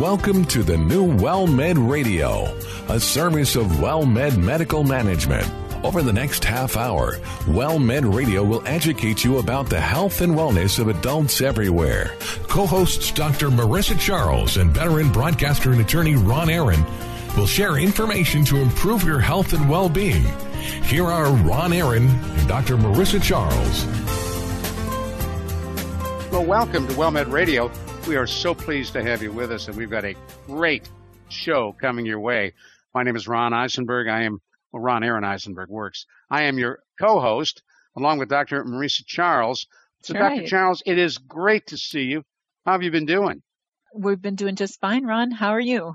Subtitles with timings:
[0.00, 2.52] Welcome to the new WellMed Radio,
[2.88, 5.48] a service of WellMed Medical Management.
[5.84, 10.80] Over the next half hour, WellMed Radio will educate you about the health and wellness
[10.80, 12.16] of adults everywhere.
[12.48, 13.50] Co hosts Dr.
[13.50, 16.84] Marissa Charles and veteran broadcaster and attorney Ron Aaron
[17.36, 20.24] will share information to improve your health and well being.
[20.82, 22.76] Here are Ron Aaron and Dr.
[22.76, 23.84] Marissa Charles.
[26.32, 27.70] Well, welcome to WellMed Radio.
[28.06, 30.14] We are so pleased to have you with us, and we've got a
[30.46, 30.90] great
[31.30, 32.52] show coming your way.
[32.92, 34.08] My name is Ron Eisenberg.
[34.08, 34.40] I am,
[34.72, 36.04] well, Ron Aaron Eisenberg works.
[36.30, 37.62] I am your co-host,
[37.96, 38.62] along with Dr.
[38.62, 39.66] Marisa Charles.
[40.02, 40.40] So, That's Dr.
[40.40, 40.46] right.
[40.46, 42.22] Charles, it is great to see you.
[42.66, 43.42] How have you been doing?
[43.94, 45.30] We've been doing just fine, Ron.
[45.30, 45.94] How are you?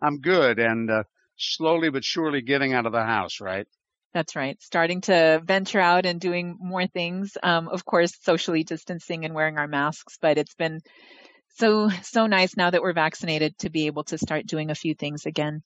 [0.00, 1.02] I'm good, and uh,
[1.38, 3.66] slowly but surely getting out of the house, right?
[4.14, 4.56] That's right.
[4.62, 7.36] Starting to venture out and doing more things.
[7.42, 10.82] Um, of course, socially distancing and wearing our masks, but it's been
[11.56, 14.94] so so nice now that we're vaccinated to be able to start doing a few
[14.94, 15.62] things again.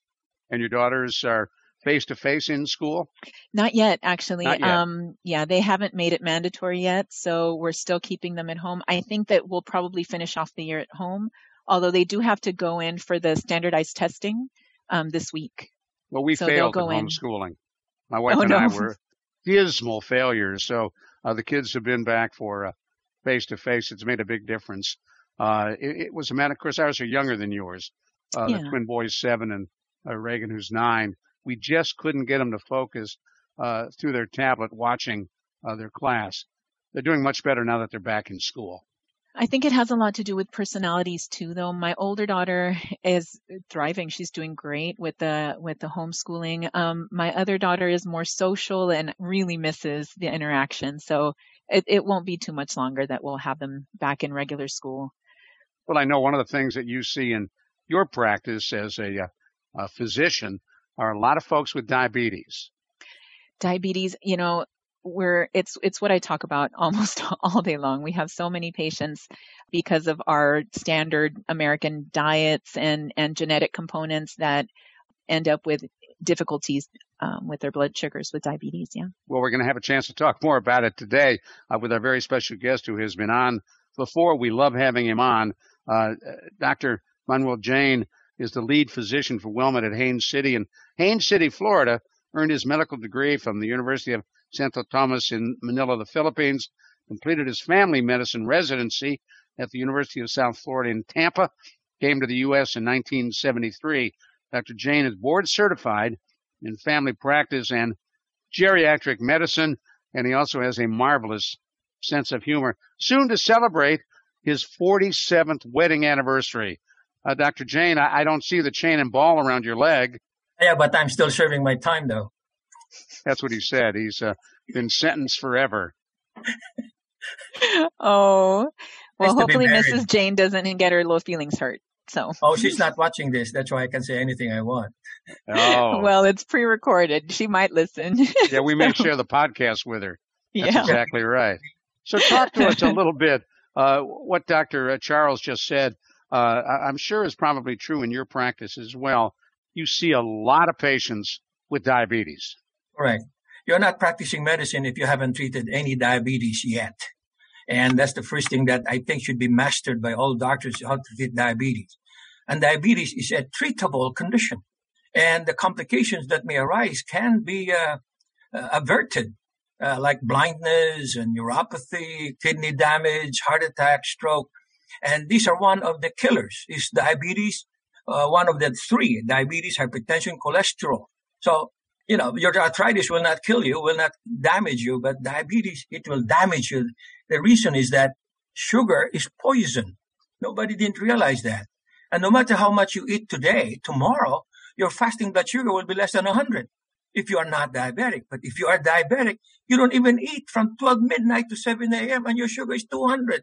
[0.50, 1.48] And your daughters are
[1.82, 3.10] face to face in school?
[3.52, 4.44] Not yet, actually.
[4.44, 4.68] Not yet.
[4.68, 8.82] Um, yeah, they haven't made it mandatory yet, so we're still keeping them at home.
[8.86, 11.30] I think that we'll probably finish off the year at home,
[11.66, 14.48] although they do have to go in for the standardized testing
[14.90, 15.70] um, this week.
[16.10, 17.06] Well, we So failed at go in.
[17.06, 17.56] homeschooling.
[18.10, 18.96] My wife Oh, and I were
[19.44, 20.64] dismal failures.
[20.64, 20.92] So
[21.24, 22.72] uh, the kids have been back for
[23.24, 23.90] face to face.
[23.92, 24.96] It's made a big difference.
[25.42, 27.90] Uh, it, it was a matter, of course, ours are younger than yours.
[28.36, 29.66] Uh, The twin boys, seven, and
[30.08, 31.16] uh, Reagan, who's nine.
[31.44, 33.18] We just couldn't get them to focus
[33.58, 35.28] uh, through their tablet watching
[35.68, 36.44] uh, their class.
[36.92, 38.86] They're doing much better now that they're back in school.
[39.34, 41.72] I think it has a lot to do with personalities too, though.
[41.72, 44.10] My older daughter is thriving.
[44.10, 46.68] She's doing great with the with the homeschooling.
[46.72, 51.00] Um, my other daughter is more social and really misses the interaction.
[51.00, 51.32] So
[51.68, 55.12] it, it won't be too much longer that we'll have them back in regular school.
[55.86, 57.48] Well, I know one of the things that you see in
[57.88, 59.26] your practice as a, uh,
[59.76, 60.60] a physician
[60.98, 62.70] are a lot of folks with diabetes.
[63.60, 64.64] diabetes you know
[65.04, 68.72] we're it's it's what i talk about almost all day long we have so many
[68.72, 69.28] patients
[69.70, 74.66] because of our standard american diets and and genetic components that
[75.28, 75.82] end up with
[76.22, 76.88] difficulties
[77.20, 80.06] um, with their blood sugars with diabetes yeah Well, we're going to have a chance
[80.08, 81.40] to talk more about it today
[81.70, 83.60] uh, with our very special guest who has been on
[83.96, 84.36] before.
[84.36, 85.54] We love having him on.
[85.88, 86.14] Uh,
[86.60, 87.02] Dr.
[87.28, 88.06] Manuel Jane
[88.38, 90.54] is the lead physician for WellMed at Haines City.
[90.54, 90.66] And
[90.96, 92.00] Haines City, Florida,
[92.34, 94.22] earned his medical degree from the University of
[94.52, 96.68] Santo Tomas in Manila, the Philippines,
[97.08, 99.20] completed his family medicine residency
[99.58, 101.50] at the University of South Florida in Tampa,
[102.00, 102.76] came to the U.S.
[102.76, 104.12] in 1973.
[104.52, 104.74] Dr.
[104.74, 106.16] Jane is board certified
[106.62, 107.94] in family practice and
[108.54, 109.78] geriatric medicine,
[110.14, 111.56] and he also has a marvelous
[112.02, 112.76] sense of humor.
[112.98, 114.00] Soon to celebrate
[114.42, 116.80] his 47th wedding anniversary.
[117.24, 117.64] Uh, Dr.
[117.64, 120.18] Jane, I, I don't see the chain and ball around your leg.
[120.60, 122.30] Yeah, but I'm still serving my time though.
[123.24, 123.94] That's what he said.
[123.94, 124.34] He's uh,
[124.68, 125.94] been sentenced forever.
[128.00, 128.68] oh
[129.18, 132.98] well Nice hopefully mrs jane doesn't get her little feelings hurt so Oh, she's not
[132.98, 133.52] watching this.
[133.52, 134.92] That's why I can say anything I want.
[135.48, 138.18] Oh, well it's pre-recorded she might listen
[138.50, 140.18] yeah, we may share the podcast with her.
[140.54, 141.60] That's yeah exactly right.
[142.04, 143.42] So talk to us a little bit.
[143.74, 144.96] Uh, what Dr.
[144.98, 145.96] Charles just said,
[146.30, 149.34] uh, I'm sure is probably true in your practice as well.
[149.74, 151.40] You see a lot of patients
[151.70, 152.56] with diabetes.
[152.98, 153.20] Right.
[153.66, 156.98] You're not practicing medicine if you haven't treated any diabetes yet.
[157.68, 160.96] And that's the first thing that I think should be mastered by all doctors how
[160.96, 161.96] to treat diabetes.
[162.48, 164.62] And diabetes is a treatable condition.
[165.14, 167.98] And the complications that may arise can be uh,
[168.54, 169.34] uh, averted,
[169.82, 174.50] uh, like blindness and neuropathy, kidney damage, heart attack, stroke.
[175.02, 176.64] And these are one of the killers.
[176.68, 177.66] Is diabetes
[178.06, 181.06] uh, one of the three: diabetes, hypertension, cholesterol.
[181.40, 181.70] So
[182.08, 186.06] you know, your arthritis will not kill you, will not damage you, but diabetes, it
[186.08, 186.90] will damage you.
[187.28, 188.12] The reason is that
[188.52, 189.96] sugar is poison.
[190.40, 191.66] Nobody didn't realize that.
[192.10, 194.42] And no matter how much you eat today, tomorrow,
[194.76, 196.68] your fasting blood sugar will be less than 100
[197.14, 198.22] if you are not diabetic.
[198.30, 199.38] But if you are diabetic,
[199.68, 202.26] you don't even eat from 12 midnight to 7 a.m.
[202.26, 203.42] and your sugar is 200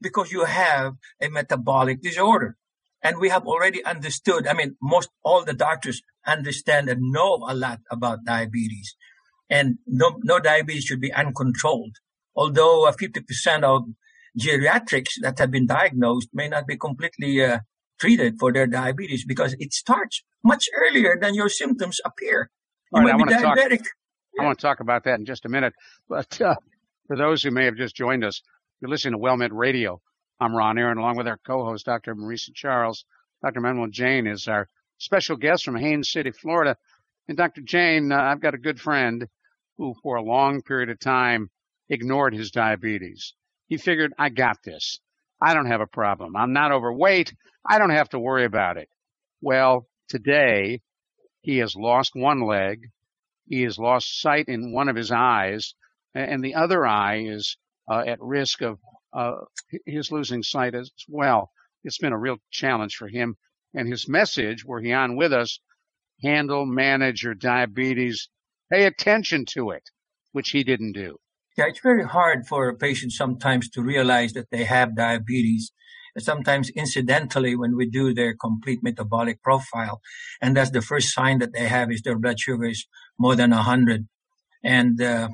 [0.00, 2.56] because you have a metabolic disorder.
[3.02, 7.54] And we have already understood, I mean, most all the doctors understand and know a
[7.54, 8.94] lot about diabetes.
[9.50, 11.96] And no, no diabetes should be uncontrolled.
[12.34, 13.82] Although uh, 50% of
[14.38, 17.58] geriatrics that have been diagnosed may not be completely uh,
[18.00, 22.50] treated for their diabetes because it starts much earlier than your symptoms appear.
[22.92, 23.84] All right, I wanna talk- diabetic.
[24.38, 25.74] I want to talk about that in just a minute.
[26.08, 26.54] But uh,
[27.06, 28.42] for those who may have just joined us,
[28.80, 30.00] you're listening to WellMed Radio.
[30.40, 32.14] I'm Ron Aaron, along with our co-host, Dr.
[32.14, 33.04] Marisa Charles.
[33.42, 33.60] Dr.
[33.60, 34.68] Manuel Jain is our
[34.98, 36.76] special guest from Haines City, Florida.
[37.28, 37.60] And Dr.
[37.60, 39.28] Jain, uh, I've got a good friend
[39.78, 41.50] who, for a long period of time,
[41.88, 43.34] ignored his diabetes.
[43.68, 44.98] He figured, I got this.
[45.40, 46.36] I don't have a problem.
[46.36, 47.34] I'm not overweight.
[47.68, 48.88] I don't have to worry about it.
[49.40, 50.80] Well, today
[51.42, 52.88] he has lost one leg.
[53.46, 55.74] He has lost sight in one of his eyes
[56.14, 57.56] and the other eye is
[57.90, 58.78] uh, at risk of
[59.12, 59.36] uh,
[59.86, 61.50] his losing sight as well.
[61.84, 63.36] It's been a real challenge for him.
[63.74, 65.58] And his message, were he on with us,
[66.22, 68.28] handle, manage your diabetes,
[68.70, 69.82] pay attention to it,
[70.32, 71.16] which he didn't do.
[71.56, 75.72] Yeah, it's very hard for a patient sometimes to realize that they have diabetes.
[76.18, 80.00] Sometimes incidentally, when we do their complete metabolic profile,
[80.40, 82.86] and that's the first sign that they have is their blood sugar is
[83.18, 84.06] more than 100.
[84.64, 85.28] And uh,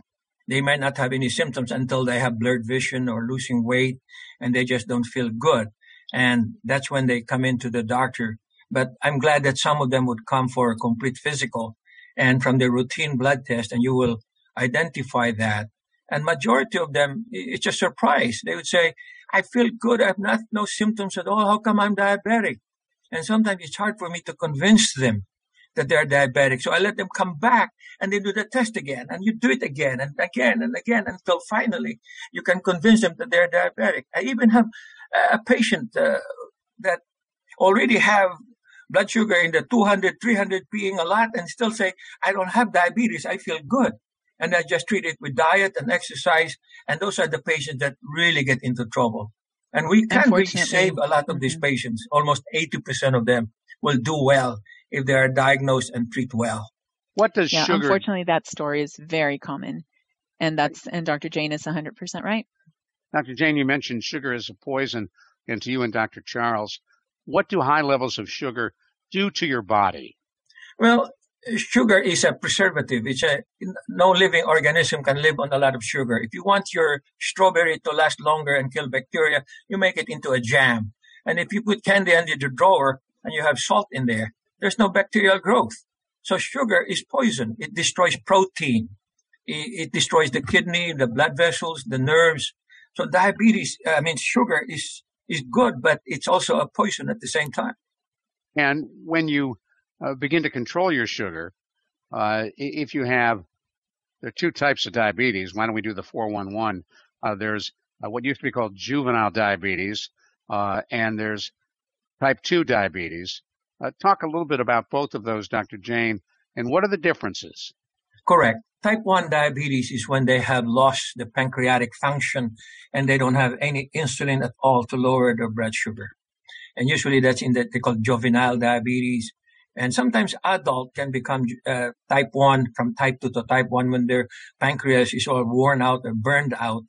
[0.48, 3.98] they might not have any symptoms until they have blurred vision or losing weight
[4.40, 5.69] and they just don't feel good.
[6.12, 8.38] And that's when they come into the doctor.
[8.70, 11.76] But I'm glad that some of them would come for a complete physical
[12.16, 14.20] and from the routine blood test and you will
[14.56, 15.69] identify that
[16.10, 18.40] and majority of them, it's a surprise.
[18.44, 18.94] They would say,
[19.32, 20.02] I feel good.
[20.02, 21.46] I have not, no symptoms at all.
[21.46, 22.56] How come I'm diabetic?
[23.10, 25.26] And sometimes it's hard for me to convince them
[25.76, 26.62] that they're diabetic.
[26.62, 27.70] So I let them come back
[28.00, 31.04] and they do the test again and you do it again and again and again
[31.06, 32.00] until finally
[32.32, 34.04] you can convince them that they're diabetic.
[34.14, 34.66] I even have
[35.32, 36.19] a patient uh,
[36.80, 37.00] that
[37.58, 38.30] already have
[38.90, 41.92] blood sugar in the 200, 300 being a lot and still say,
[42.25, 43.25] I don't have diabetes.
[43.26, 43.92] I feel good
[44.40, 46.56] and I just treat it with diet and exercise.
[46.87, 49.32] And those are the patients that really get into trouble.
[49.73, 51.62] And we can really save a lot of these mm-hmm.
[51.62, 52.06] patients.
[52.11, 53.52] Almost 80% of them
[53.82, 56.70] will do well if they are diagnosed and treat well.
[57.14, 57.82] What does yeah, sugar?
[57.82, 59.85] Unfortunately, that story is very common.
[60.40, 61.29] And that's, and Dr.
[61.29, 62.46] Jane is 100% right.
[63.12, 63.35] Dr.
[63.35, 65.08] Jane, you mentioned sugar is a poison,
[65.49, 66.23] and to you and Dr.
[66.25, 66.81] Charles,
[67.25, 68.73] what do high levels of sugar
[69.11, 70.17] do to your body?
[70.79, 71.11] Well,
[71.56, 73.06] sugar is a preservative.
[73.06, 73.43] It's a
[73.88, 76.19] no living organism can live on a lot of sugar.
[76.19, 80.31] If you want your strawberry to last longer and kill bacteria, you make it into
[80.32, 80.93] a jam.
[81.25, 84.79] And if you put candy under the drawer and you have salt in there, there's
[84.79, 85.85] no bacterial growth.
[86.23, 87.56] So sugar is poison.
[87.58, 88.90] It destroys protein.
[89.46, 92.55] It, it destroys the kidney, the blood vessels, the nerves.
[92.94, 97.20] So diabetes, uh, I mean, sugar is, is good, but it's also a poison at
[97.20, 97.75] the same time.
[98.56, 99.58] And when you
[100.05, 101.53] uh, begin to control your sugar.
[102.12, 103.45] Uh, if you have,
[104.21, 105.55] there are two types of diabetes.
[105.55, 106.85] Why don't we do the 411?
[107.23, 107.73] Uh, there's
[108.05, 110.11] uh, what used to be called juvenile diabetes,
[110.50, 111.53] uh, and there's
[112.21, 113.43] type 2 diabetes.
[113.85, 115.77] Uh, talk a little bit about both of those, Dr.
[115.77, 116.21] Jane,
[116.56, 117.73] and what are the differences?
[118.27, 118.59] Correct.
[118.83, 122.56] Type 1 diabetes is when they have lost the pancreatic function
[122.93, 126.11] and they don't have any insulin at all to lower their blood sugar.
[126.77, 129.33] And usually that's in the, they call juvenile diabetes
[129.78, 134.08] and sometimes adult can become uh, type 1 from type 2 to type 1 when
[134.08, 134.26] their
[134.58, 136.82] pancreas is all worn out or burned out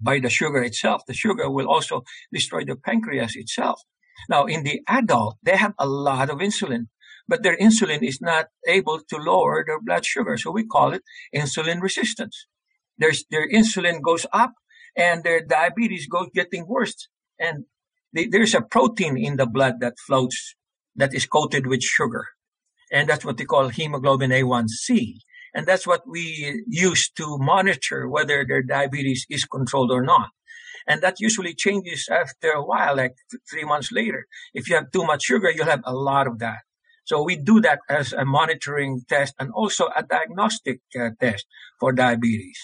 [0.00, 1.02] by the sugar itself.
[1.06, 2.02] The sugar will also
[2.32, 3.80] destroy the pancreas itself.
[4.28, 6.86] Now, in the adult, they have a lot of insulin,
[7.28, 10.36] but their insulin is not able to lower their blood sugar.
[10.36, 11.02] So we call it
[11.34, 12.46] insulin resistance.
[12.98, 14.52] There's, their insulin goes up
[14.96, 17.06] and their diabetes goes getting worse.
[17.38, 17.66] And
[18.12, 20.56] there's a protein in the blood that floats
[20.96, 22.26] that is coated with sugar.
[22.90, 25.14] And that's what they call hemoglobin A1C.
[25.54, 30.30] And that's what we use to monitor whether their diabetes is controlled or not.
[30.86, 33.14] And that usually changes after a while, like
[33.50, 34.26] three months later.
[34.52, 36.58] If you have too much sugar, you'll have a lot of that.
[37.04, 41.46] So we do that as a monitoring test and also a diagnostic uh, test
[41.80, 42.58] for diabetes.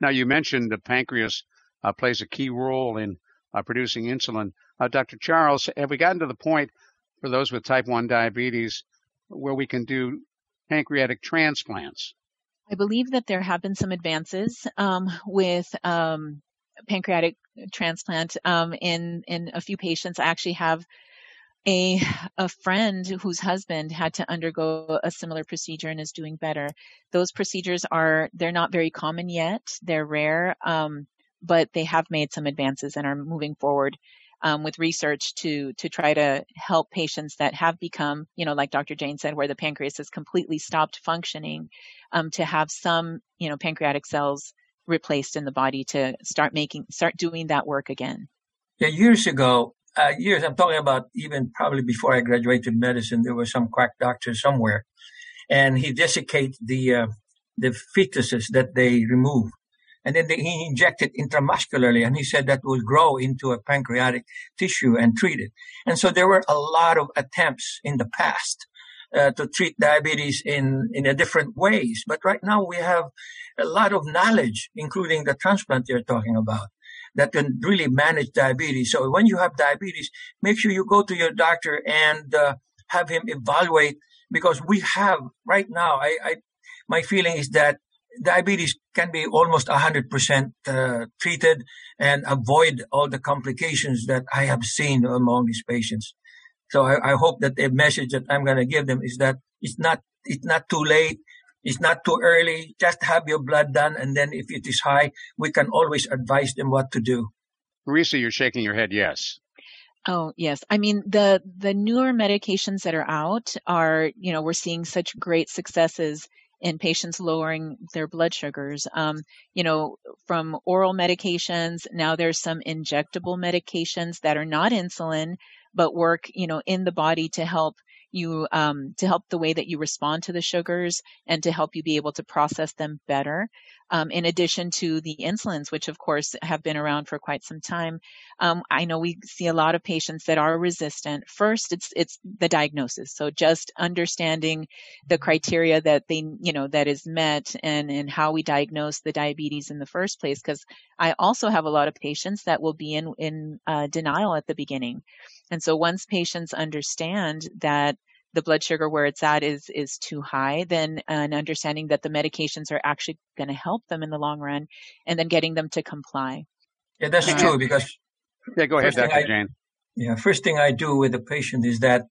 [0.00, 1.44] Now you mentioned the pancreas
[1.82, 3.16] uh, plays a key role in
[3.52, 4.52] uh, producing insulin.
[4.78, 5.16] Uh, Dr.
[5.20, 6.70] Charles, have we gotten to the point
[7.20, 8.84] for those with type 1 diabetes
[9.28, 10.20] where we can do
[10.68, 12.14] pancreatic transplants?
[12.70, 16.40] I believe that there have been some advances um, with um,
[16.88, 17.36] pancreatic
[17.72, 20.18] transplant um, in in a few patients.
[20.18, 20.84] I actually have
[21.66, 22.00] a
[22.38, 26.68] a friend whose husband had to undergo a similar procedure and is doing better.
[27.12, 29.62] Those procedures are they're not very common yet.
[29.82, 31.06] They're rare, um,
[31.42, 33.98] but they have made some advances and are moving forward
[34.42, 38.70] um, with research to to try to help patients that have become, you know, like
[38.70, 38.94] Dr.
[38.94, 41.68] Jane said, where the pancreas has completely stopped functioning,
[42.12, 44.52] um, to have some, you know, pancreatic cells
[44.86, 48.28] replaced in the body to start making start doing that work again.
[48.78, 53.34] Yeah, years ago, uh, years I'm talking about even probably before I graduated medicine, there
[53.34, 54.86] was some quack doctor somewhere,
[55.48, 57.06] and he desiccate the uh,
[57.58, 59.50] the fetuses that they remove
[60.04, 64.24] and then they, he injected intramuscularly and he said that will grow into a pancreatic
[64.58, 65.52] tissue and treat it.
[65.86, 68.66] And so there were a lot of attempts in the past
[69.16, 72.04] uh, to treat diabetes in, in a different ways.
[72.06, 73.06] But right now we have
[73.58, 76.68] a lot of knowledge, including the transplant you're talking about,
[77.14, 78.92] that can really manage diabetes.
[78.92, 80.10] So when you have diabetes,
[80.42, 82.54] make sure you go to your doctor and uh,
[82.88, 83.98] have him evaluate
[84.30, 86.36] because we have right now, I, I
[86.88, 87.78] my feeling is that
[88.22, 91.64] diabetes can be almost 100% uh, treated
[91.98, 96.14] and avoid all the complications that I have seen among these patients.
[96.70, 99.36] So I, I hope that the message that I'm going to give them is that
[99.60, 101.18] it's not it's not too late.
[101.64, 102.74] It's not too early.
[102.80, 106.54] Just have your blood done, and then if it is high, we can always advise
[106.54, 107.28] them what to do.
[107.86, 108.92] Marisa, you're shaking your head.
[108.92, 109.40] Yes.
[110.06, 110.64] Oh, yes.
[110.70, 115.18] I mean, the the newer medications that are out are, you know, we're seeing such
[115.18, 116.28] great successes
[116.60, 118.86] in patients lowering their blood sugars.
[118.94, 119.20] Um,
[119.54, 125.36] you know, from oral medications, now there's some injectable medications that are not insulin,
[125.74, 127.76] but work, you know, in the body to help
[128.12, 131.76] you um, to help the way that you respond to the sugars and to help
[131.76, 133.48] you be able to process them better.
[133.92, 137.60] Um, in addition to the insulins, which of course have been around for quite some
[137.60, 137.98] time,
[138.38, 141.24] um, I know we see a lot of patients that are resistant.
[141.28, 143.12] First, it's it's the diagnosis.
[143.14, 144.68] So just understanding
[145.08, 149.12] the criteria that they you know that is met and and how we diagnose the
[149.12, 150.40] diabetes in the first place.
[150.40, 150.64] Because
[150.98, 154.46] I also have a lot of patients that will be in in uh, denial at
[154.46, 155.02] the beginning,
[155.50, 157.96] and so once patients understand that
[158.32, 162.08] the blood sugar where it's at is is too high, then an understanding that the
[162.08, 164.68] medications are actually going to help them in the long run,
[165.06, 166.44] and then getting them to comply.
[167.00, 167.98] Yeah, that's uh, true because.
[168.56, 169.14] Yeah, go ahead, Dr.
[169.14, 169.48] I, Jane.
[169.96, 172.06] Yeah, first thing I do with the patient is that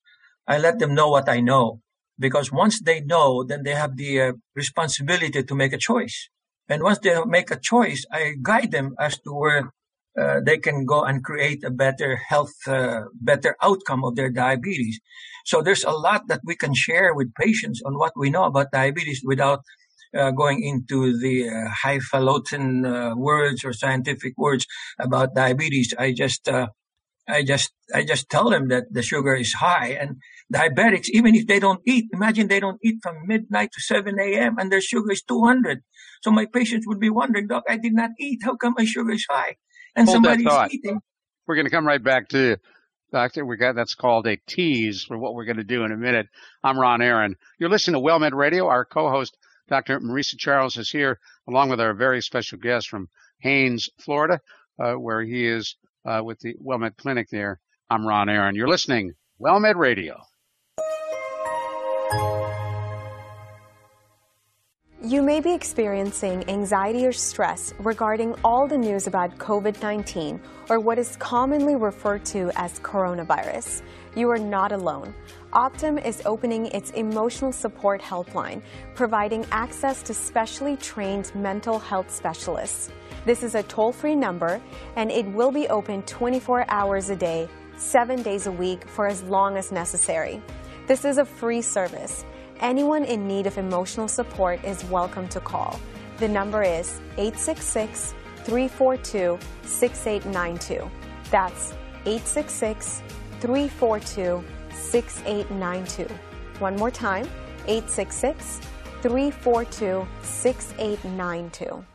[0.48, 1.82] I let them know what I know
[2.20, 6.30] because once they know, then they have the uh, responsibility to make a choice.
[6.68, 9.72] And once they make a choice, I guide them as to where
[10.18, 15.00] uh, they can go and create a better health, uh, better outcome of their diabetes.
[15.46, 18.72] So there's a lot that we can share with patients on what we know about
[18.72, 19.62] diabetes without
[20.18, 24.66] uh, going into the uh, highfalutin uh, words or scientific words
[25.00, 25.94] about diabetes.
[25.98, 26.50] I just,
[27.28, 30.18] I just, I just tell them that the sugar is high and
[30.54, 34.58] diabetics, even if they don't eat, imagine they don't eat from midnight to 7 a.m.
[34.58, 35.82] and their sugar is 200.
[36.24, 38.40] So my patients would be wondering, doc, I did not eat.
[38.44, 39.56] How come my sugar is high?
[40.00, 41.02] And Hold somebody's eating.
[41.46, 42.58] We're going to come right back to
[43.12, 45.98] Doctor, we got that's called a tease for what we're going to do in a
[45.98, 46.28] minute.
[46.64, 47.36] I'm Ron Aaron.
[47.58, 48.68] You're listening to WellMed Radio.
[48.68, 49.36] Our co-host,
[49.68, 50.00] Dr.
[50.00, 54.40] Marisa Charles, is here, along with our very special guest from Haines, Florida,
[54.80, 55.76] uh, where he is
[56.06, 57.60] uh, with the WellMed Clinic there.
[57.90, 58.56] I'm Ron Aaron.
[58.56, 60.22] You're listening WellMed Radio.
[65.10, 70.40] You may be experiencing anxiety or stress regarding all the news about COVID 19
[70.70, 73.82] or what is commonly referred to as coronavirus.
[74.16, 75.16] You are not alone.
[75.52, 78.62] Optum is opening its emotional support helpline,
[78.94, 82.92] providing access to specially trained mental health specialists.
[83.26, 84.62] This is a toll free number
[84.96, 89.24] and it will be open 24 hours a day, seven days a week for as
[89.24, 90.40] long as necessary.
[90.86, 92.26] This is a free service.
[92.62, 95.80] Anyone in need of emotional support is welcome to call.
[96.18, 98.14] The number is 866
[98.44, 100.92] 342 6892.
[101.32, 101.72] That's
[102.06, 103.02] 866
[103.40, 106.14] 342 6892.
[106.60, 107.30] One more time
[107.66, 108.60] 866
[109.04, 111.86] 342 6892.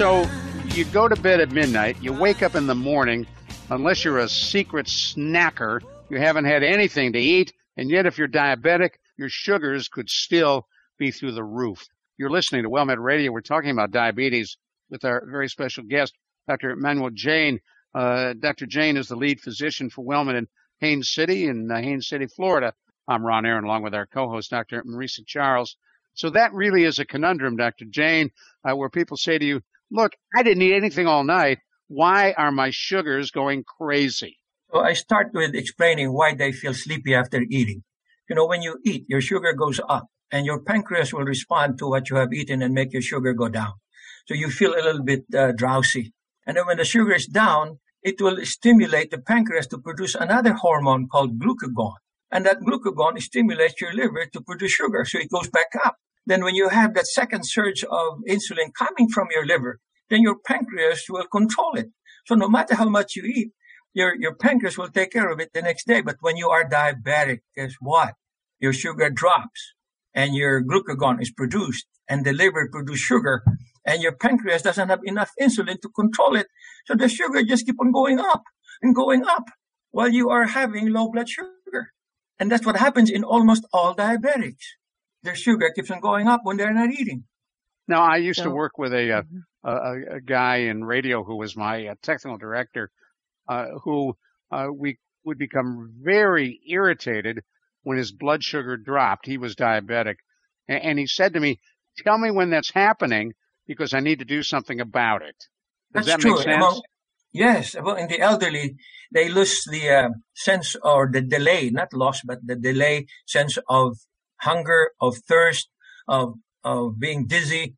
[0.00, 0.26] So
[0.68, 3.26] you go to bed at midnight, you wake up in the morning,
[3.68, 8.26] unless you're a secret snacker, you haven't had anything to eat, and yet if you're
[8.26, 10.66] diabetic, your sugars could still
[10.98, 11.86] be through the roof.
[12.16, 13.30] You're listening to WellMed Radio.
[13.30, 14.56] We're talking about diabetes
[14.88, 16.14] with our very special guest,
[16.48, 16.76] Dr.
[16.76, 17.60] Manuel Jain.
[17.94, 18.64] Uh, Dr.
[18.64, 20.48] Jain is the lead physician for WellMed in
[20.80, 22.72] Haines City in uh, Haines City, Florida.
[23.06, 24.82] I'm Ron Aaron, along with our co-host, Dr.
[24.82, 25.76] Marisa Charles.
[26.14, 27.84] So that really is a conundrum, Dr.
[27.84, 28.30] Jain,
[28.66, 31.58] uh, where people say to you, look, I didn't eat anything all night.
[31.88, 34.38] Why are my sugars going crazy?
[34.72, 37.82] So I start with explaining why they feel sleepy after eating.
[38.28, 41.88] You know, when you eat, your sugar goes up and your pancreas will respond to
[41.88, 43.72] what you have eaten and make your sugar go down.
[44.28, 46.12] So you feel a little bit uh, drowsy.
[46.46, 50.52] And then when the sugar is down, it will stimulate the pancreas to produce another
[50.52, 51.94] hormone called glucagon.
[52.30, 55.04] And that glucagon stimulates your liver to produce sugar.
[55.04, 55.96] So it goes back up
[56.30, 60.36] then when you have that second surge of insulin coming from your liver, then your
[60.38, 61.88] pancreas will control it.
[62.26, 63.50] So no matter how much you eat,
[63.94, 66.00] your, your pancreas will take care of it the next day.
[66.02, 68.14] But when you are diabetic, guess what?
[68.60, 69.74] Your sugar drops
[70.14, 73.42] and your glucagon is produced and the liver produces sugar
[73.84, 76.46] and your pancreas doesn't have enough insulin to control it.
[76.86, 78.44] So the sugar just keep on going up
[78.82, 79.44] and going up
[79.90, 81.92] while you are having low blood sugar.
[82.38, 84.64] And that's what happens in almost all diabetics.
[85.22, 87.24] Their sugar keeps on going up when they're not eating.
[87.88, 89.68] Now, I used so, to work with a, uh, mm-hmm.
[89.68, 92.90] a, a, guy in radio who was my uh, technical director,
[93.48, 94.14] uh, who
[94.50, 97.40] uh, we would become very irritated
[97.82, 99.26] when his blood sugar dropped.
[99.26, 100.16] He was diabetic.
[100.68, 101.60] And, and he said to me,
[101.98, 103.32] Tell me when that's happening
[103.66, 105.36] because I need to do something about it.
[105.92, 106.44] Does that's that make true.
[106.44, 106.62] sense?
[106.62, 106.82] Well,
[107.32, 107.76] yes.
[107.82, 108.76] Well, in the elderly,
[109.12, 113.98] they lose the uh, sense or the delay, not loss, but the delay sense of
[114.40, 115.68] hunger, of thirst,
[116.08, 117.76] of, of being dizzy.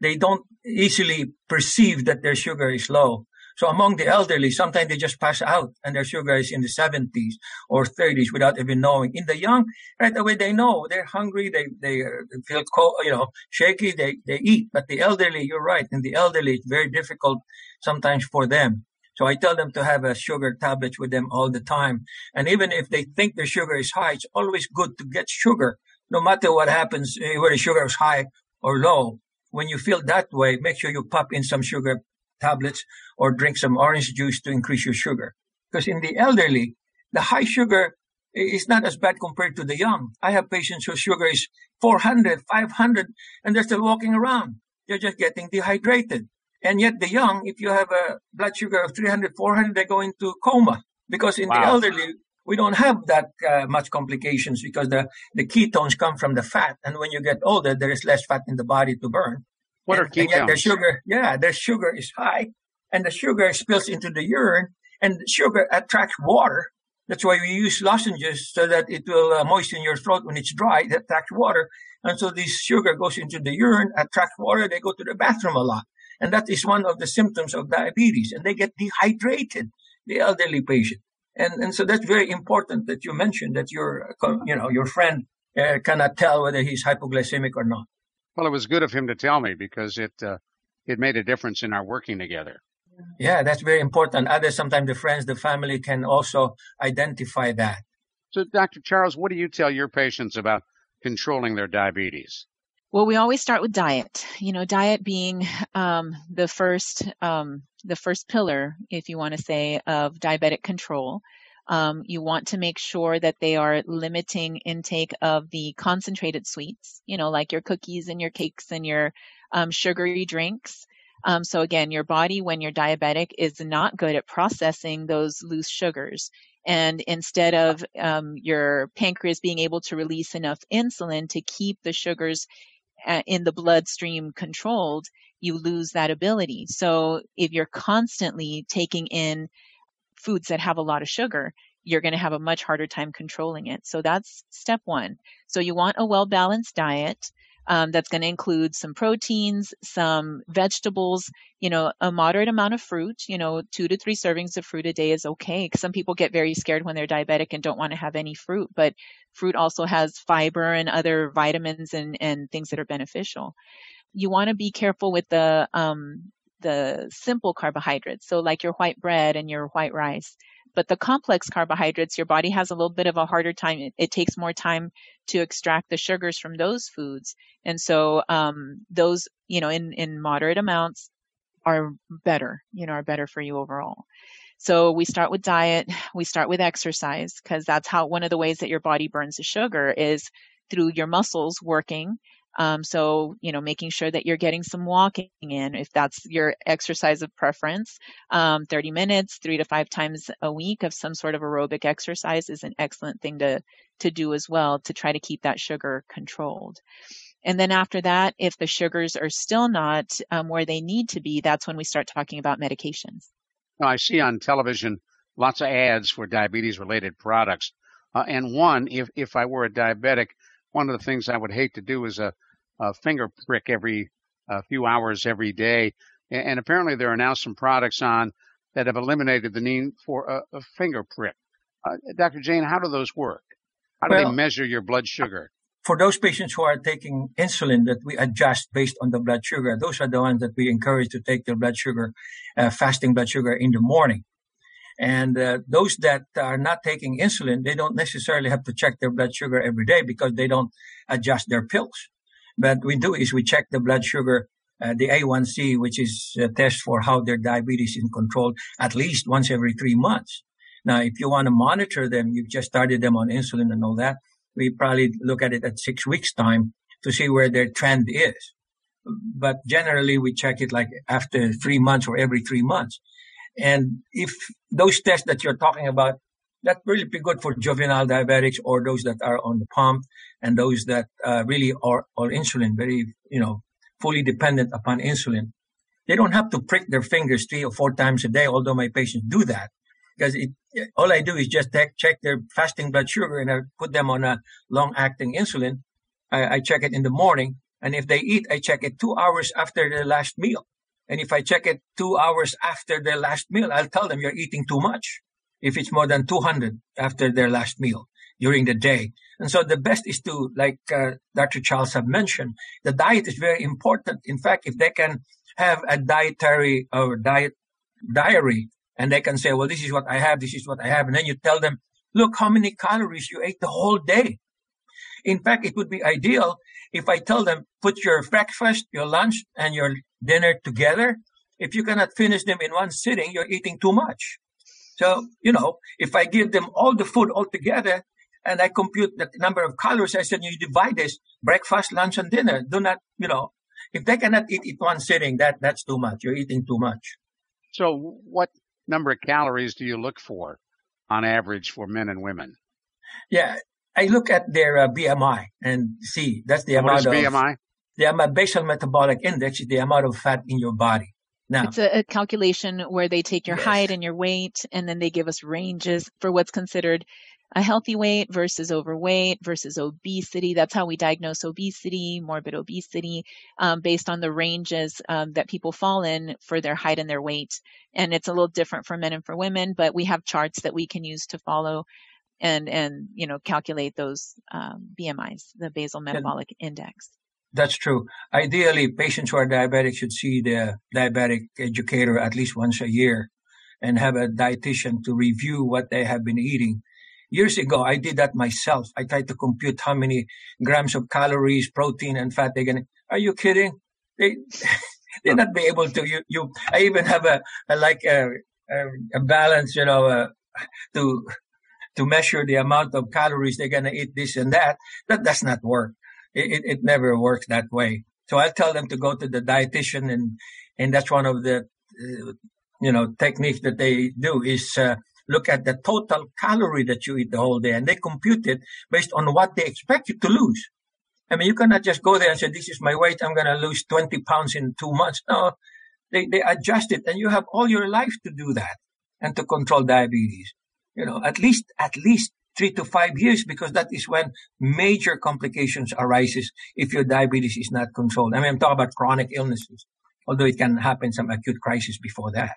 [0.00, 3.26] They don't easily perceive that their sugar is low.
[3.58, 6.68] So among the elderly, sometimes they just pass out and their sugar is in the
[6.68, 7.34] 70s
[7.68, 9.10] or 30s without even knowing.
[9.14, 9.64] In the young,
[10.00, 12.04] right away they know they're hungry, they they,
[12.46, 14.68] feel cold, you know, shaky, they they eat.
[14.72, 15.88] But the elderly, you're right.
[15.90, 17.40] In the elderly, it's very difficult
[17.82, 18.84] sometimes for them.
[19.16, 22.04] So I tell them to have a sugar tablet with them all the time.
[22.36, 25.78] And even if they think their sugar is high, it's always good to get sugar,
[26.10, 28.26] no matter what happens, eh, whether sugar is high
[28.62, 29.20] or low.
[29.50, 32.02] When you feel that way, make sure you pop in some sugar
[32.40, 32.84] tablets
[33.16, 35.34] or drink some orange juice to increase your sugar.
[35.70, 36.76] Because in the elderly,
[37.12, 37.96] the high sugar
[38.34, 40.12] is not as bad compared to the young.
[40.22, 41.48] I have patients whose sugar is
[41.80, 43.12] 400, 500,
[43.44, 44.56] and they're still walking around.
[44.86, 46.28] They're just getting dehydrated.
[46.62, 50.00] And yet the young, if you have a blood sugar of 300, 400, they go
[50.00, 50.82] into coma.
[51.08, 51.60] Because in wow.
[51.60, 52.14] the elderly,
[52.48, 56.78] we don't have that uh, much complications because the, the ketones come from the fat.
[56.82, 59.44] And when you get older, there is less fat in the body to burn.
[59.84, 60.46] What and, are ketones?
[60.46, 62.46] The sugar, yeah, the sugar is high
[62.90, 64.68] and the sugar spills into the urine
[65.02, 66.70] and sugar attracts water.
[67.06, 70.54] That's why we use lozenges so that it will uh, moisten your throat when it's
[70.54, 70.80] dry.
[70.80, 71.68] It attracts water.
[72.02, 74.66] And so this sugar goes into the urine, attracts water.
[74.68, 75.84] They go to the bathroom a lot.
[76.18, 78.32] And that is one of the symptoms of diabetes.
[78.32, 79.70] And they get dehydrated,
[80.06, 81.02] the elderly patient.
[81.38, 85.26] And, and so that's very important that you mentioned that your, you know, your friend
[85.56, 87.86] uh, cannot tell whether he's hypoglycemic or not.
[88.36, 90.38] Well, it was good of him to tell me because it, uh,
[90.86, 92.60] it made a difference in our working together.
[93.20, 94.26] Yeah, that's very important.
[94.26, 97.82] Others, sometimes the friends, the family can also identify that.
[98.30, 98.80] So, Dr.
[98.82, 100.62] Charles, what do you tell your patients about
[101.02, 102.46] controlling their diabetes?
[102.90, 104.26] Well, we always start with diet.
[104.38, 109.42] You know, diet being um, the first um, the first pillar, if you want to
[109.42, 111.20] say, of diabetic control.
[111.66, 117.02] Um, you want to make sure that they are limiting intake of the concentrated sweets.
[117.04, 119.12] You know, like your cookies and your cakes and your
[119.52, 120.86] um, sugary drinks.
[121.24, 125.68] Um, so again, your body, when you're diabetic, is not good at processing those loose
[125.68, 126.30] sugars.
[126.66, 131.92] And instead of um, your pancreas being able to release enough insulin to keep the
[131.92, 132.46] sugars
[133.08, 135.06] Uh, in the bloodstream controlled,
[135.40, 136.66] you lose that ability.
[136.68, 139.48] So if you're constantly taking in
[140.16, 143.12] foods that have a lot of sugar, you're going to have a much harder time
[143.12, 143.86] controlling it.
[143.86, 145.16] So that's step one.
[145.46, 147.32] So you want a well balanced diet.
[147.68, 152.80] Um, that's going to include some proteins, some vegetables, you know, a moderate amount of
[152.80, 155.68] fruit, you know, two to three servings of fruit a day is okay.
[155.76, 158.70] Some people get very scared when they're diabetic and don't want to have any fruit,
[158.74, 158.94] but
[159.34, 163.54] fruit also has fiber and other vitamins and, and things that are beneficial.
[164.14, 168.26] You want to be careful with the, um, the simple carbohydrates.
[168.26, 170.36] So like your white bread and your white rice.
[170.78, 173.80] But the complex carbohydrates, your body has a little bit of a harder time.
[173.80, 174.92] It, it takes more time
[175.26, 177.34] to extract the sugars from those foods.
[177.64, 181.10] And so, um, those, you know, in, in moderate amounts
[181.66, 184.04] are better, you know, are better for you overall.
[184.58, 188.38] So we start with diet, we start with exercise because that's how one of the
[188.38, 190.30] ways that your body burns the sugar is
[190.70, 192.18] through your muscles working
[192.58, 196.54] um, so, you know, making sure that you're getting some walking in if that's your
[196.66, 197.98] exercise of preference.
[198.30, 202.48] Um, 30 minutes, three to five times a week of some sort of aerobic exercise
[202.48, 203.60] is an excellent thing to,
[204.00, 206.78] to do as well to try to keep that sugar controlled.
[207.44, 211.20] And then after that, if the sugars are still not um, where they need to
[211.20, 213.28] be, that's when we start talking about medications.
[213.78, 214.98] Now, I see on television
[215.36, 217.72] lots of ads for diabetes related products.
[218.14, 220.28] Uh, and one, if, if I were a diabetic,
[220.72, 222.32] one of the things I would hate to do is a,
[222.80, 224.10] a finger prick every
[224.48, 225.92] a few hours every day.
[226.30, 228.32] And, apparently, there are now some products on
[228.74, 231.34] that have eliminated the need for a, a finger prick.
[231.88, 232.40] Uh, Dr.
[232.40, 233.42] Jane, how do those work?
[234.00, 235.50] How do well, they measure your blood sugar?
[235.88, 239.74] for those patients who are taking insulin that we adjust based on the blood sugar,
[239.80, 242.12] those are the ones that we encourage to take their blood sugar,
[242.58, 244.22] uh, fasting blood sugar in the morning.
[244.98, 249.10] And uh, those that are not taking insulin, they don't necessarily have to check their
[249.10, 250.72] blood sugar every day because they don't
[251.08, 252.08] adjust their pills.
[252.56, 254.48] But we do is we check the blood sugar,
[254.82, 259.28] uh, the A1C, which is a test for how their diabetes is controlled at least
[259.28, 260.42] once every three months.
[260.84, 263.94] Now, if you want to monitor them, you've just started them on insulin and all
[263.96, 264.16] that.
[264.56, 268.54] We probably look at it at six weeks time to see where their trend is.
[269.04, 273.00] But generally we check it like after three months or every three months.
[273.58, 274.32] And if
[274.70, 276.20] those tests that you're talking about,
[276.62, 280.04] that really be good for juvenile diabetics or those that are on the pump
[280.42, 283.62] and those that uh, really are, are insulin, very, you know,
[284.00, 285.52] fully dependent upon insulin.
[286.06, 288.88] They don't have to prick their fingers three or four times a day, although my
[288.88, 289.70] patients do that.
[290.16, 290.50] Because it,
[290.96, 294.24] all I do is just check their fasting blood sugar and I put them on
[294.24, 294.40] a
[294.70, 295.82] long acting insulin.
[296.32, 297.56] I, I check it in the morning.
[297.80, 300.66] And if they eat, I check it two hours after their last meal.
[301.08, 304.36] And if I check it two hours after their last meal, I'll tell them you're
[304.36, 305.20] eating too much.
[305.60, 309.12] If it's more than 200 after their last meal during the day.
[309.40, 311.60] And so the best is to, like uh, Dr.
[311.60, 314.20] Charles have mentioned, the diet is very important.
[314.24, 315.20] In fact, if they can
[315.56, 317.54] have a dietary or diet
[318.12, 320.88] diary and they can say, well, this is what I have, this is what I
[320.88, 321.06] have.
[321.06, 321.78] And then you tell them,
[322.14, 324.38] look how many calories you ate the whole day.
[325.24, 326.56] In fact, it would be ideal
[326.92, 331.18] if I tell them, put your breakfast, your lunch, and your dinner together.
[331.58, 334.38] If you cannot finish them in one sitting, you're eating too much.
[334.96, 338.04] So, you know, if I give them all the food all together
[338.44, 342.30] and I compute the number of calories, I said, you divide this breakfast, lunch, and
[342.30, 342.62] dinner.
[342.68, 343.52] Do not, you know,
[343.92, 346.24] if they cannot eat it one sitting, that, that's too much.
[346.24, 347.16] You're eating too much.
[347.72, 348.50] So what
[348.86, 350.58] number of calories do you look for
[351.10, 352.56] on average for men and women?
[353.30, 353.56] Yeah,
[353.98, 357.56] I look at their uh, BMI and see that's the what amount is of BMI?
[357.96, 361.14] the amount basal metabolic index is the amount of fat in your body.
[361.50, 363.64] Now, It's a, a calculation where they take your Yes.
[363.64, 367.04] height and your weight, and then they give us ranges for what's considered
[367.56, 370.54] a healthy weight versus overweight versus obesity.
[370.54, 373.24] That's how we diagnose obesity, morbid obesity,
[373.58, 377.22] um, based on the ranges um, that people fall in for their height and their
[377.22, 377.58] weight.
[377.94, 380.74] And it's a little different for men and for women, but we have charts that
[380.74, 381.84] we can use to follow
[382.40, 387.10] and and you know calculate those um, BMIs, the basal metabolic index.
[387.52, 388.06] that's true.
[388.32, 393.30] Ideally, patients who are diabetic should see the diabetic educator at least once a year
[393.80, 396.82] and have a dietitian to review what they have been eating.
[397.30, 398.88] Years ago, I did that myself.
[398.96, 400.26] I tried to compute how many
[400.64, 402.82] grams of calories, protein, and fat they're gonna.
[403.10, 403.72] Are you kidding?
[404.18, 404.36] They
[405.24, 406.08] they not be able to.
[406.08, 406.52] You you.
[406.72, 408.30] I even have a, a like a,
[408.70, 410.28] a a balance, you know, uh,
[410.94, 411.26] to
[411.98, 414.78] to measure the amount of calories they're gonna eat this and that.
[415.08, 415.92] That does not work.
[416.34, 418.04] It it, it never works that way.
[418.30, 420.38] So I tell them to go to the dietitian, and
[420.78, 422.32] and that's one of the uh,
[422.80, 424.78] you know techniques that they do is.
[424.78, 424.96] Uh,
[425.30, 428.60] look at the total calorie that you eat the whole day and they compute it
[428.90, 430.70] based on what they expect you to lose.
[431.30, 433.22] I mean, you cannot just go there and say, this is my weight.
[433.22, 435.20] I'm going to lose 20 pounds in two months.
[435.28, 435.52] No,
[436.10, 438.78] they, they adjust it and you have all your life to do that
[439.20, 440.54] and to control diabetes.
[440.98, 445.16] You know, at least, at least three to five years because that is when major
[445.16, 448.34] complications arises if your diabetes is not controlled.
[448.34, 449.86] I mean, I'm talking about chronic illnesses,
[450.26, 452.56] although it can happen some acute crisis before that.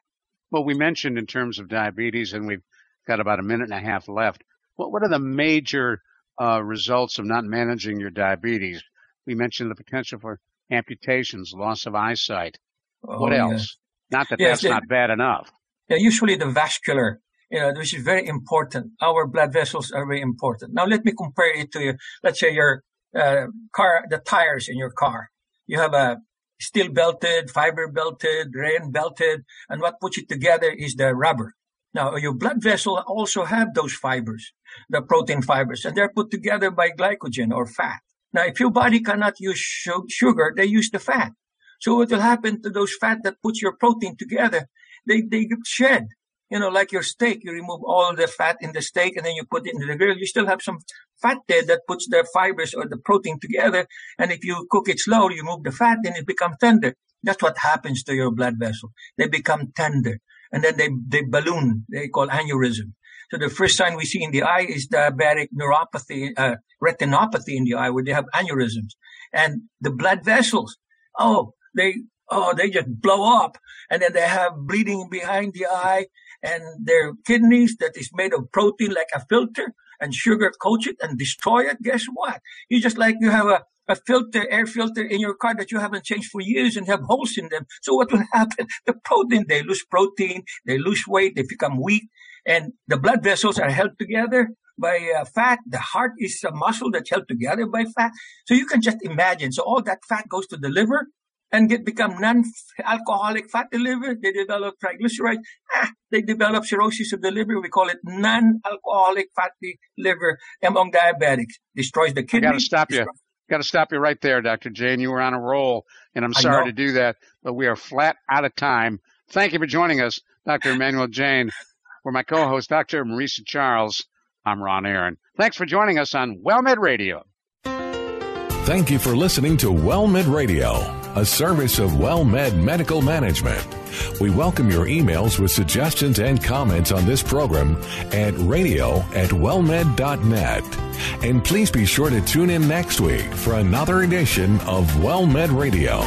[0.50, 2.64] Well, we mentioned in terms of diabetes, and we've
[3.08, 4.44] got about a minute and a half left.
[4.76, 6.02] What what are the major
[6.42, 8.84] uh, results of not managing your diabetes?
[9.28, 10.40] We mentioned the potential for
[10.72, 12.58] amputations, loss of eyesight.
[13.02, 13.52] what Oh, else?
[13.54, 13.78] yes.
[14.10, 15.52] Not that Yes, that's not bad enough.
[15.90, 17.20] Yeah, usually the vascular,
[17.52, 18.94] you know, which is very important.
[19.02, 20.74] Our blood vessels are very important.
[20.74, 21.96] Now let me compare it to.
[22.24, 22.84] Let's say your
[23.16, 25.30] uh, car, the tires in your car.
[25.68, 26.18] You have a
[26.60, 31.54] steel belted, fiber belted, rayon belted, and what puts it together is the rubber.
[31.94, 34.54] Now your blood vessel also have those fibers,
[34.90, 38.00] the protein fibers, and they're put together by glycogen or fat.
[38.32, 41.34] Now if your body cannot use su- sugar, they use the fat.
[41.82, 44.68] So what will happen to those fat that puts your protein together?
[45.06, 46.08] They, they get shed.
[46.52, 49.36] You know, like your steak, you remove all the fat in the steak and then
[49.36, 50.18] you put it into the grill.
[50.18, 50.80] You still have some
[51.22, 53.88] fat there that puts the fibers or the protein together.
[54.20, 56.94] And if you cook it slow, you remove the fat and it becomes tender.
[57.24, 58.92] That's what happens to your blood vessel.
[59.18, 60.20] They become tender
[60.52, 61.86] and then they, they balloon.
[61.90, 62.94] They call aneurysm.
[63.32, 67.64] So the first sign we see in the eye is diabetic neuropathy, uh, retinopathy in
[67.64, 68.96] the eye where they have aneurysms
[69.32, 70.76] and the blood vessels.
[71.18, 71.96] Oh, they,
[72.30, 73.58] oh, they just blow up
[73.90, 76.08] and then they have bleeding behind the eye
[76.44, 80.98] and their kidneys that is made of protein like a filter and sugar coat it
[81.02, 82.42] and destroy it, guess what?
[82.70, 85.80] You just like you have a, a filter, air filter in your car that you
[85.80, 87.66] haven't changed for years and have holes in them.
[87.82, 88.68] So what will happen?
[88.86, 92.04] The protein, they lose protein, they lose weight, they become weak,
[92.46, 95.60] and the blood vessels are held together by uh, fat.
[95.68, 98.12] The heart is a muscle that's held together by fat.
[98.48, 99.52] So you can just imagine.
[99.52, 101.08] So all that fat goes to the liver
[101.52, 104.16] and get become non-alcoholic fatty liver.
[104.22, 105.40] They develop triglycerides.
[105.76, 107.60] Ah, they develop cirrhosis of the liver.
[107.60, 111.56] We call it non-alcoholic fatty liver among diabetics.
[111.76, 112.48] Destroys the kidney.
[112.48, 113.06] I got to stop you.
[113.50, 114.70] Got to stop you right there, Dr.
[114.70, 115.02] Jane.
[115.02, 115.86] You were on a roll,
[116.16, 119.02] and I'm sorry to do that, but we are flat out of time.
[119.30, 120.72] Thank you for joining us, Dr.
[120.72, 121.52] Emmanuel Jain.
[122.04, 123.04] For my co-host, Dr.
[123.06, 124.06] Marisa Charles,
[124.46, 125.18] I'm Ron Aaron.
[125.38, 127.24] Thanks for joining us on WellMed Radio.
[128.64, 130.80] Thank you for listening to WellMed Radio,
[131.16, 133.66] a service of WellMed Medical Management.
[134.20, 140.64] We welcome your emails with suggestions and comments on this program at radio at wellmed.net.
[141.24, 146.00] And please be sure to tune in next week for another edition of WellMed Radio.